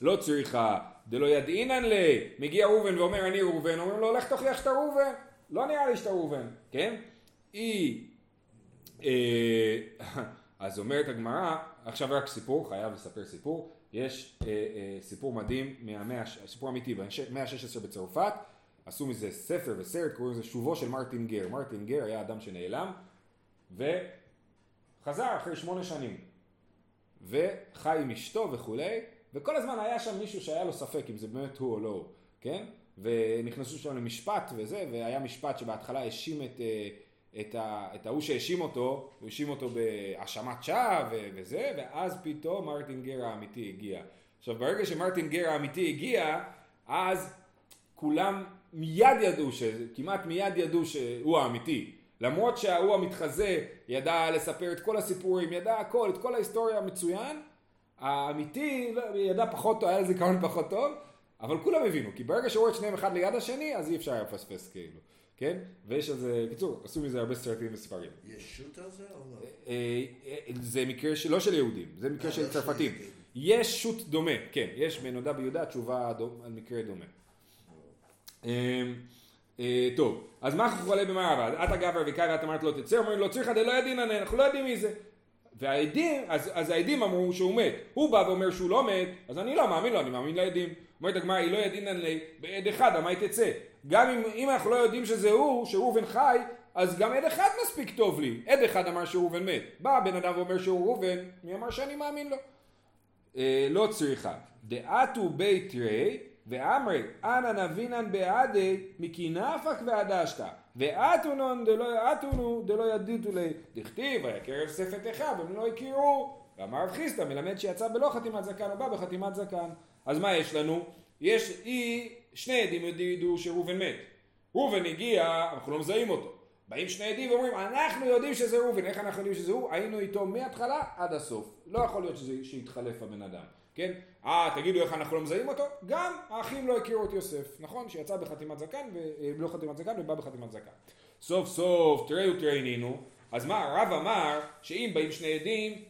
[0.00, 4.70] לא צריכה, דלא ידעינן לי, מגיע ראובן ואומר אני ראובן, אומרים לו לך תוכיח שאתה
[4.70, 5.12] ראובן,
[5.50, 6.96] לא נראה לי שאתה ראובן, כן?
[7.52, 8.06] היא,
[9.04, 9.78] אה,
[10.58, 16.22] אז אומרת הגמרא, עכשיו רק סיפור, חייב לספר סיפור, יש אה, אה, סיפור מדהים, מהמאה,
[16.46, 18.32] סיפור אמיתי, במאה ה-16 בצרפת,
[18.86, 22.92] עשו מזה ספר וסרט, קוראים לזה שובו של מרטין גר, מרטין גר היה אדם שנעלם,
[23.76, 26.16] וחזר אחרי שמונה שנים,
[27.22, 29.00] וחי עם אשתו וכולי,
[29.34, 32.04] וכל הזמן היה שם מישהו שהיה לו ספק אם זה באמת הוא או לא
[32.44, 32.64] כן?
[32.98, 36.88] ונכנסו שם למשפט וזה, והיה משפט שבהתחלה האשים את, אה,
[37.40, 37.54] את,
[37.94, 43.68] את ההוא שהאשים אותו, הוא האשים אותו בהאשמת שווא וזה, ואז פתאום מרטין גר האמיתי
[43.68, 44.02] הגיע.
[44.38, 46.44] עכשיו ברגע שמרטין גר האמיתי הגיע,
[46.86, 47.34] אז
[47.94, 49.50] כולם מיד ידעו,
[49.94, 51.96] כמעט מיד ידעו שהוא האמיתי.
[52.20, 57.42] למרות שההוא המתחזה ידע לספר את כל הסיפורים, ידע הכל, את כל ההיסטוריה המצוין,
[57.98, 60.92] האמיתי לא, ידע פחות טוב, היה לזה זיכרון פחות טוב,
[61.40, 64.22] אבל כולם הבינו, כי ברגע שראו את שניהם אחד ליד השני, אז אי אפשר היה
[64.22, 65.00] לפספס כאילו,
[65.36, 65.58] כן?
[65.86, 68.10] ויש על זה, קיצור, עשו מזה הרבה סרטים וספרים.
[68.36, 69.46] יש שוט על זה או לא?
[69.66, 72.92] אה, אה, זה מקרה לא של יהודים, זה מקרה של צרפתים.
[73.34, 76.12] יש שוט דומה, כן, יש בנודע ביהודה תשובה
[76.44, 77.04] על מקרה דומה.
[79.60, 81.54] אה, טוב, אז מה אנחנו עלי במערב?
[81.54, 84.42] את הגבר וקאי ואת אמרת לא תצא, אומרים לא צריכה דלא ידין ענה, אנחנו לא
[84.42, 84.90] יודעים מי זה.
[85.58, 87.74] והעדים, אז, העדים אמרו שהוא מת.
[87.94, 90.68] הוא בא ואומר שהוא לא מת, אז אני לא מאמין לו, אני מאמין לעדים.
[91.00, 93.50] אומרת הגמרא, היא לא ידינן לי בעד אחד, היא תצא?
[93.88, 96.38] גם אם, אם אנחנו לא יודעים שזה הוא, שראובן חי,
[96.74, 98.40] אז גם עד אחד מספיק טוב לי.
[98.46, 99.62] עד אחד אמר שראובן מת.
[99.80, 102.36] בא הבן אדם ואומר שהוא ראובן, מי אמר שאני מאמין לו?
[103.36, 104.34] אה, לא צריכה.
[104.64, 113.52] דעתו בית רי ואמרי אנא נבינן בעדי מכינפק ועדשתא ואתונון דלא אתונו דלא ידיתו לי
[113.74, 116.38] דכתיב ויקרב ספת אחד והם לא הכירו.
[116.58, 119.70] ואמר רב חיסדא מלמד שיצא בלא חתימת זקן או בא בחתימת זקן.
[120.06, 120.84] אז מה יש לנו?
[121.20, 123.94] יש אי שני עדים ידעו שראובן מת.
[124.54, 126.32] ראובן הגיע אנחנו לא מזהים אותו.
[126.68, 129.72] באים שני עדים ואומרים אנחנו יודעים שזה ראובן איך אנחנו יודעים שזה הוא?
[129.72, 131.54] היינו איתו מההתחלה עד הסוף.
[131.66, 133.92] לא יכול להיות שזה, שיתחלף הבן אדם כן?
[134.26, 135.64] אה, תגידו איך אנחנו לא מזהים אותו?
[135.86, 137.88] גם האחים לא הכירו את יוסף, נכון?
[137.88, 140.70] שיצא בחתימת זקן, ולא חתימת זקן ובא בחתימת זקן.
[141.22, 145.82] סוף סוף, תראו תראינינו, אז מה, הרב אמר שאם באים שני עדים,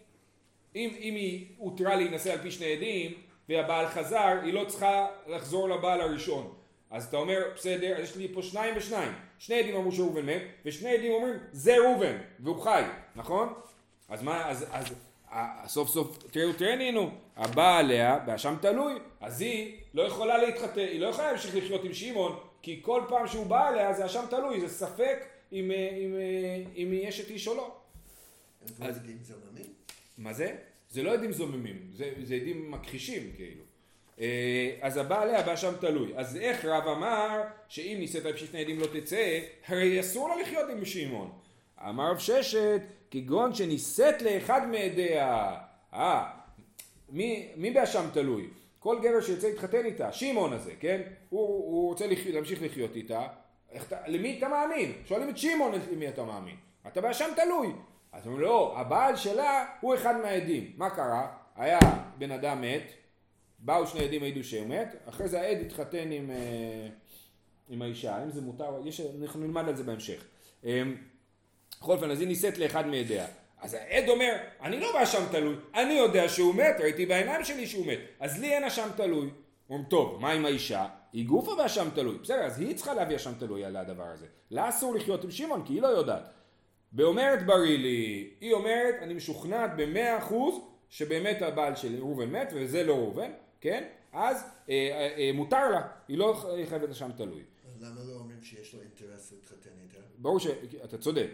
[0.76, 3.14] אם, אם היא הותרה להינשא על פי שני עדים,
[3.48, 6.54] והבעל חזר, היא לא צריכה לחזור לבעל הראשון.
[6.90, 9.12] אז אתה אומר, בסדר, יש לי פה שניים ושניים.
[9.38, 12.82] שני עדים אמרו שראובן מת, ושני עדים אומרים, זה ראובן, והוא חי,
[13.16, 13.54] נכון?
[14.08, 14.94] אז מה, אז, אז
[15.66, 21.06] סוף סוף תראו תראינו, הבא עליה באשם תלוי, אז היא לא יכולה להתחתן, היא לא
[21.06, 24.68] יכולה להמשיך לחיות עם שמעון, כי כל פעם שהוא בא עליה זה אשם תלוי, זה
[24.68, 27.76] ספק אם, אה, אם, אה, אם היא אשת איש או לא.
[28.80, 29.72] אז עדים זוממים?
[30.18, 30.56] מה זה?
[30.90, 33.62] זה לא עדים זוממים, זה, זה עדים מכחישים כאילו.
[34.20, 36.12] אה, אז הבא עליה באשם תלוי.
[36.16, 40.70] אז איך רב אמר שאם נישאת על שני עדים לא תצא, הרי אסור לה לחיות
[40.70, 41.32] עם שמעון.
[41.88, 45.56] אמר רב ששת, כגון שנישאת לאחד מעדיה.
[45.94, 46.30] אה,
[47.08, 48.48] מי, מי באשם תלוי?
[48.78, 51.00] כל גבר שירצה להתחתן איתה, שמעון הזה, כן?
[51.28, 52.18] הוא, הוא רוצה לח...
[52.26, 53.26] להמשיך לחיות איתה,
[53.70, 54.92] איך, למי אתה מאמין?
[55.04, 56.56] שואלים את שמעון למי אתה מאמין.
[56.86, 57.72] אתה באשם תלוי.
[58.12, 60.72] אז אומרים לא, הבעל שלה הוא אחד מהעדים.
[60.76, 61.36] מה קרה?
[61.56, 61.78] היה
[62.18, 62.92] בן אדם מת,
[63.58, 66.88] באו שני עדים העידו שהוא מת, אחרי זה העד התחתן עם, אה,
[67.68, 70.24] עם האישה, אם זה מותר, יש, אנחנו נלמד על זה בהמשך.
[71.84, 73.26] בכל אופן, אז היא נישאת לאחד מעדיה.
[73.60, 77.86] אז העד אומר, אני לא באשם תלוי, אני יודע שהוא מת, ראיתי בעיניים שלי שהוא
[77.86, 79.30] מת, אז לי אין אשם תלוי.
[79.70, 80.86] אומרים, טוב, מה עם האישה?
[81.12, 82.18] היא גופה באשם תלוי.
[82.18, 84.26] בסדר, אז היא צריכה להביא אשם תלוי על הדבר הזה.
[84.50, 86.22] לה אסור לחיות עם שמעון, כי היא לא יודעת.
[86.92, 90.54] באומרת ברילי, היא אומרת, אני משוכנעת במאה אחוז
[90.88, 93.84] שבאמת הבעל של ראובן מת, וזה לא ראובן, כן?
[94.12, 94.36] אז
[94.68, 97.42] אה, אה, אה, מותר לה, היא לא חייבת אשם תלוי.
[97.80, 99.98] למה לא אומרים שיש לו אינטרס להתחתן איתה?
[100.18, 101.28] ברור שאתה צודק,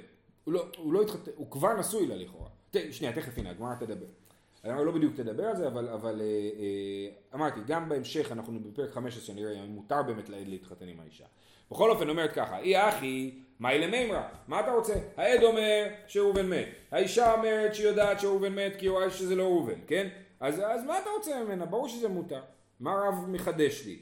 [0.44, 2.48] הוא לא, הוא לא התחתן, הוא כבר נשוי לה לכאורה.
[2.90, 4.07] שנייה, תכף הנה, הגמרא תדבר.
[4.64, 8.90] הגמרא לא בדיוק תדבר על זה, אבל, אבל אה, אה, אמרתי, גם בהמשך אנחנו בפרק
[8.90, 11.24] 15 נראה אם מותר באמת לעד להתחתן עם האישה.
[11.70, 14.94] בכל אופן אומרת ככה, אי אחי, מאי למימרא, מה אתה רוצה?
[15.16, 19.42] העד אומר שראובן מת, האישה אומרת שהיא יודעת שראובן מת כי היא רואה שזה לא
[19.42, 20.09] ראובן, כן?
[20.40, 21.66] אז, אז מה אתה רוצה ממנה?
[21.66, 22.40] ברור שזה מותר.
[22.81, 23.98] מה רב מחדש לי?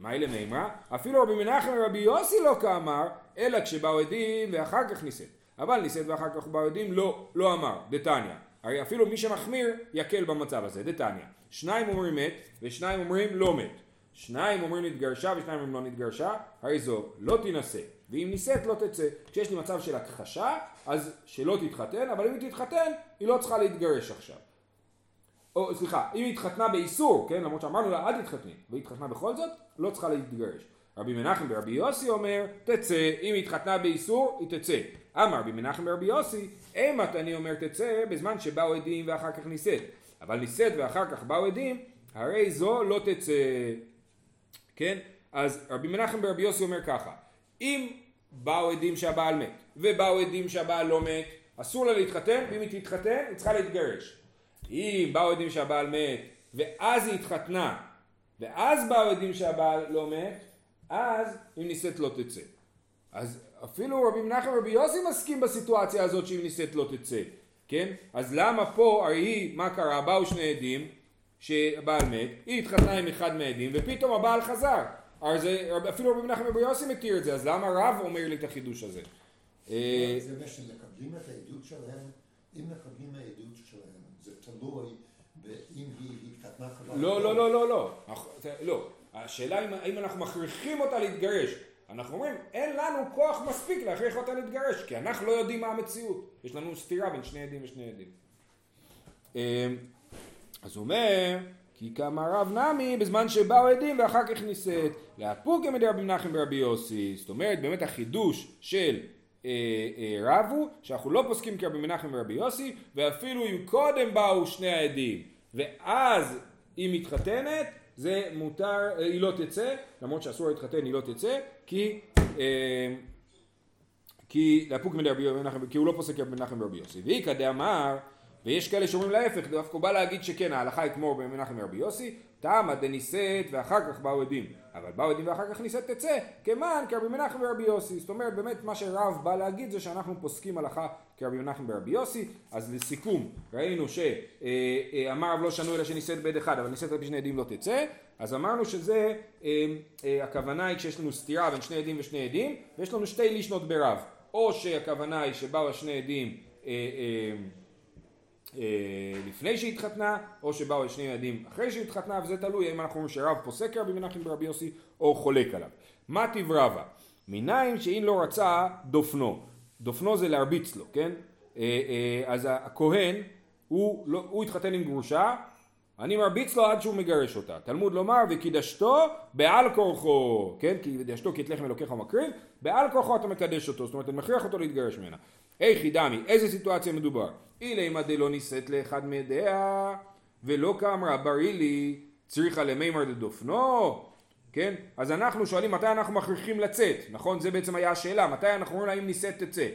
[0.00, 0.68] מאי למימרא?
[0.94, 5.39] אפילו רבי מנחם ורבי יוסי לא כאמר, אלא כשבאו עדים ואחר כך נישאת.
[5.60, 8.34] אבל נישאת ואחר כך באו עדים לא, לא אמר, דתניא.
[8.62, 11.24] הרי אפילו מי שמחמיר יקל במצב הזה, דתניא.
[11.50, 13.80] שניים אומרים מת ושניים אומרים לא מת.
[14.12, 17.80] שניים אומרים נתגרשה ושניים אומרים לא נתגרשה, הרי זו לא תינשא.
[18.10, 19.08] ואם נישאת לא תצא.
[19.30, 23.58] כשיש לי מצב של הכחשה, אז שלא תתחתן, אבל אם היא תתחתן, היא לא צריכה
[23.58, 24.36] להתגרש עכשיו.
[25.56, 29.36] או סליחה, אם היא התחתנה באיסור, כן, למרות שאמרנו לה אל תתחתני, והיא התחתנה בכל
[29.36, 30.62] זאת, לא צריכה להתגרש.
[30.96, 34.80] רבי מנחם ברבי יוסי אומר, תצא, אם התחתנה באיסור, היא תצא.
[35.16, 39.82] אמר רבי מנחם ברבי יוסי, אימת אני אומר תצא, בזמן שבאו עדים ואחר כך נישאת.
[40.22, 43.32] אבל נישאת ואחר כך באו עדים, הרי זו לא תצא.
[44.76, 44.98] כן?
[45.32, 47.12] אז רבי מנחם ברבי יוסי אומר ככה,
[47.60, 47.88] אם
[48.32, 51.24] באו עדים שהבעל מת, ובאו עדים שהבעל לא מת,
[51.56, 54.16] אסור לה להתחתן, ואם היא תתחתן, היא צריכה להתגרש.
[54.70, 56.20] אם באו עדים שהבעל מת,
[56.54, 57.76] ואז היא התחתנה,
[58.40, 60.49] ואז באו עדים שהבעל לא מת,
[60.90, 62.40] אז אם נישאת לא תצא.
[63.12, 67.22] אז אפילו רבי מנחם ורבי יוסי מסכים בסיטואציה הזאת שאם נישאת לא תצא,
[67.68, 67.92] כן?
[68.12, 70.00] אז למה פה, הרי היא, מה קרה?
[70.00, 70.88] באו שני עדים,
[71.38, 74.84] שהבעל מת, היא התחתנה עם אחד מהעדים, ופתאום הבעל חזר.
[75.36, 78.44] זה, אפילו רבי מנחם ורבי יוסי מכיר את זה, אז למה רב אומר לי את
[78.44, 79.00] החידוש הזה?
[79.70, 82.10] אה, זה מה שמקבלים את העדות שלהם,
[82.56, 84.94] אם מקבלים העדות שלהם, זה תלוי
[85.34, 86.94] באם היא התחתנה כבר.
[86.94, 87.92] לא, לא, לא, לא, לא.
[88.62, 88.88] לא.
[89.14, 91.54] השאלה אם, אם אנחנו מכריחים אותה להתגרש.
[91.90, 96.30] אנחנו אומרים, אין לנו כוח מספיק להכריח אותה להתגרש, כי אנחנו לא יודעים מה המציאות.
[96.44, 98.08] יש לנו סתירה בין שני עדים ושני עדים.
[99.34, 99.76] אמ,
[100.62, 101.38] אז הוא אומר,
[101.74, 104.92] כי כמה רב נמי בזמן שבאו עדים ואחר כך נישאת.
[105.18, 107.16] להפוקי מדי רבי מנחם ברבי יוסי.
[107.16, 109.00] זאת אומרת, באמת החידוש של
[109.44, 109.50] אה,
[109.98, 114.68] אה, רב הוא, שאנחנו לא פוסקים כרבי מנחם ורבי יוסי, ואפילו אם קודם באו שני
[114.68, 115.22] העדים,
[115.54, 116.38] ואז
[116.76, 122.00] היא מתחתנת, זה מותר, אה, היא לא תצא, למרות שאסור להתחתן היא לא תצא, כי
[122.38, 122.94] אה,
[124.28, 127.00] כי להפוק מדי רבי מנחם, כי הוא לא פוסק רבי מנחם ורבי יוסי.
[127.04, 127.96] ואיכא דאמר,
[128.46, 131.76] ויש כאלה שאומרים להפך, דווקא הוא בא להגיד שכן, ההלכה היא כמו רבי מנחם ורבי
[131.76, 134.46] יוסי, תמה דנישאת ואחר כך באו עדים.
[134.74, 138.00] אבל באו עדים ואחר כך נישאת תצא, כמען כרבי מנחם ורבי יוסי.
[138.00, 142.28] זאת אומרת, באמת מה שרב בא להגיד זה שאנחנו פוסקים הלכה כרבי מנחם ורבי יוסי.
[142.52, 147.36] אז לסיכום, ראינו שאמר רב לא שנו אלא שנישאת בעד אחד, אבל נישאת בשני עדים
[147.36, 147.84] לא תצא.
[148.18, 149.66] אז אמרנו שזה, אה,
[150.04, 153.68] אה, הכוונה היא כשיש לנו סתירה בין שני עדים ושני עדים, ויש לנו שתי לישנות
[153.68, 153.98] ברב.
[154.34, 157.36] או שהכוונה היא שבאו השני עדים אה, אה, אה,
[159.26, 163.76] לפני שהתחתנה, או שבאו שני ילדים אחרי שהתחתנה, וזה תלוי אם אנחנו אומרים שרב פוסק
[163.76, 165.68] רבי מנחם ברבי יוסי, או חולק עליו.
[166.08, 166.82] מה טיב רבה?
[167.28, 169.40] מניין שאם לא רצה דופנו.
[169.80, 171.12] דופנו זה להרביץ לו, כן?
[171.56, 173.16] אה, אה, אז הכהן,
[173.68, 175.36] הוא, לא, הוא התחתן עם גרושה,
[175.98, 177.58] אני מרביץ לו עד שהוא מגרש אותה.
[177.64, 180.76] תלמוד לומר, וקידשתו בעל כורחו, כן?
[180.82, 182.30] כי קידשתו כי את לחם אלוקיך ומקריב,
[182.62, 185.16] בעל כורחו אתה מקדש אותו, זאת אומרת, אתה מכריח אותו להתגרש ממנה.
[185.60, 187.30] היכי דמי, איזה סיטואציה מדובר?
[187.60, 189.94] אילי מה דלא נישאת לאחד מידיה,
[190.44, 194.04] ולא כאמרה ברי לי, צריכה למימר דדופנו,
[194.52, 194.74] כן?
[194.96, 197.40] אז אנחנו שואלים מתי אנחנו מכריחים לצאת, נכון?
[197.40, 199.66] זה בעצם היה השאלה, מתי אנחנו אומרים לה אם נישאת תצא.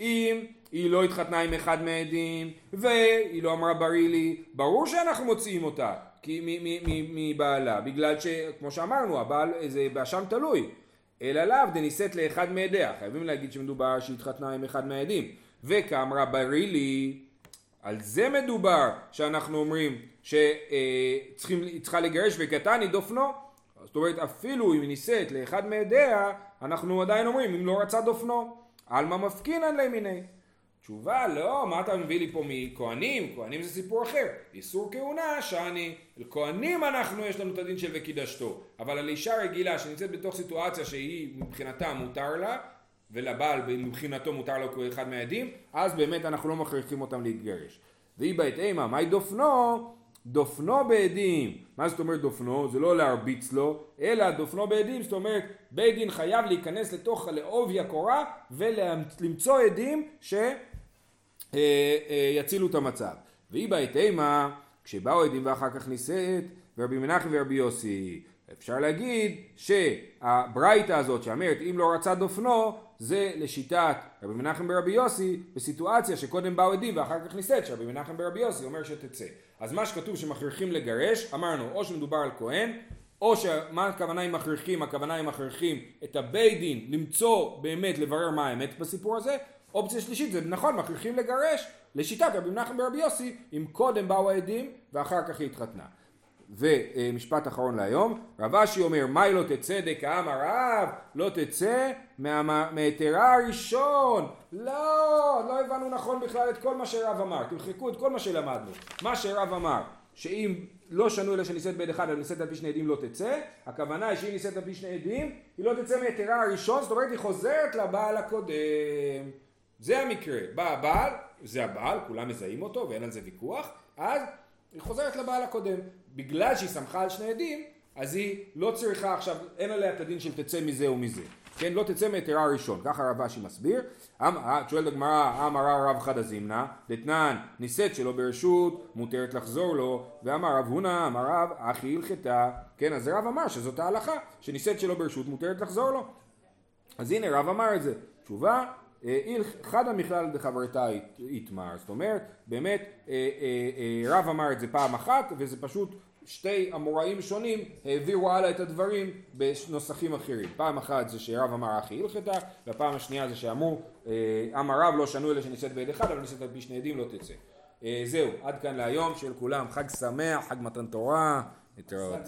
[0.00, 5.64] אם היא לא התחתנה עם אחד מהעדים, והיא לא אמרה בריא לי, ברור שאנחנו מוציאים
[5.64, 5.94] אותה
[7.08, 10.68] מבעלה, בגלל שכמו שאמרנו, הבעל זה באשם תלוי.
[11.22, 15.30] אלא לאו דנישאת לאחד מעדיה, חייבים להגיד שמדובר שהתחתנה עם אחד מהעדים.
[15.64, 17.18] וכאמרה בריא לי,
[17.82, 23.32] על זה מדובר שאנחנו אומרים שהיא צריכה לגרש וקטני דופנו.
[23.84, 28.56] זאת אומרת אפילו אם נישאת לאחד מעדיה, אנחנו עדיין אומרים אם לא רצה דופנו.
[28.86, 30.20] עלמא מפקינן למיני.
[30.86, 33.32] תשובה, לא, מה אתה מביא לי פה מכהנים?
[33.36, 34.26] כהנים זה סיפור אחר.
[34.54, 38.60] איסור כהונה, שאני, לכהנים אנחנו, יש לנו את הדין של וקידשתו.
[38.80, 42.58] אבל על אישה רגילה שנמצאת בתוך סיטואציה שהיא מבחינתה מותר לה,
[43.10, 47.80] ולבעל מבחינתו מותר לו כאחד מהעדים, אז באמת אנחנו לא מכריחים אותם להתגרש.
[48.18, 49.94] והיא בעת אימה, מהי דופנו?
[50.26, 51.58] דופנו בעדים.
[51.76, 52.68] מה זאת אומרת דופנו?
[52.68, 57.80] זה לא להרביץ לו, אלא דופנו בעדים, זאת אומרת בית דין חייב להיכנס לתוך לעובי
[57.80, 60.08] הקורה ולמצוא עדים
[61.56, 63.14] שיצילו את המצב.
[63.50, 64.50] והיא בעת אימה,
[64.84, 66.44] כשבאו עדים ואחר כך נישאת,
[66.78, 73.96] ורבי מנחם ורבי יוסי, אפשר להגיד שהברייתא הזאת שאומרת אם לא רצה דופנו זה לשיטת
[74.22, 78.64] רבי מנחם ברבי יוסי בסיטואציה שקודם באו עדים ואחר כך נישאת שרבי מנחם ברבי יוסי
[78.64, 79.24] אומר שתצא.
[79.60, 82.72] אז מה שכתוב שמכריחים לגרש אמרנו או שמדובר על כהן
[83.20, 84.82] או שמה הכוונה עם מכריחים?
[84.82, 89.36] הכוונה עם מכריחים את הבית דין למצוא באמת לברר מה האמת בסיפור הזה
[89.74, 94.72] אופציה שלישית זה נכון מכריחים לגרש לשיטת רבי מנחם ברבי יוסי אם קודם באו העדים
[94.92, 95.84] ואחר כך היא התחתנה.
[96.50, 100.88] ומשפט אחרון להיום, רב אשי אומר, מהי לא תצא דקאם הרב?
[101.14, 104.28] לא תצא מהיתרה הראשון.
[104.52, 107.44] לא, לא הבנו נכון בכלל את כל מה שרב אמר.
[107.44, 108.70] תמחקו את כל מה שלמדנו.
[109.02, 109.82] מה שרב אמר,
[110.14, 110.54] שאם
[110.90, 114.18] לא שנו אלא שנישאת בעד אחד ונישאת על פי שני עדים לא תצא, הכוונה היא
[114.18, 117.74] שאם נישאת על פי שני עדים, היא לא תצא מהיתרה הראשון, זאת אומרת היא חוזרת
[117.74, 118.54] לבעל הקודם.
[119.78, 120.38] זה המקרה.
[120.54, 121.12] בא הבעל,
[121.44, 124.22] זה הבעל, כולם מזהים אותו ואין על זה ויכוח, אז
[124.72, 125.78] היא חוזרת לבעל הקודם.
[126.16, 127.64] בגלל שהיא סמכה על שני עדים,
[127.96, 131.22] אז היא לא צריכה עכשיו, אין עליה את הדין של תצא מזה או מזה.
[131.58, 133.82] כן, לא תצא מהיתרה הראשון, ככה רב אשי מסביר.
[134.68, 140.66] שואלת הגמרא, אמרה רב חדא זימנא, דתנן, נישאת שלא ברשות, מותרת לחזור לו, ואמר רב
[140.66, 142.50] הונא, אמר רב, אחי הלכתה.
[142.78, 146.06] כן, אז רב אמר שזאת ההלכה, שנישאת שלא ברשות, מותרת לחזור לו.
[146.98, 147.94] אז הנה רב אמר את זה.
[148.24, 148.64] תשובה,
[149.62, 154.94] חדא מכלל דחברתא איתמר, זאת אומרת, באמת אה, אה, אה, רב אמר את זה פעם
[154.94, 160.48] אחת וזה פשוט שתי אמוראים שונים העבירו הלאה את הדברים בנוסחים אחרים.
[160.56, 162.32] פעם אחת זה שרב אמר אחי הלכתה,
[162.66, 163.80] והפעם השנייה זה שאמרו
[164.60, 167.04] אמר רב לא שנו אלא שנישאת ביד אחד, אבל נישאת על פי שני עדים לא
[167.04, 167.34] תצא.
[168.04, 171.42] זהו, עד כאן להיום, של כולם חג שמח, חג מתן תורה,
[171.76, 172.18] להתראות.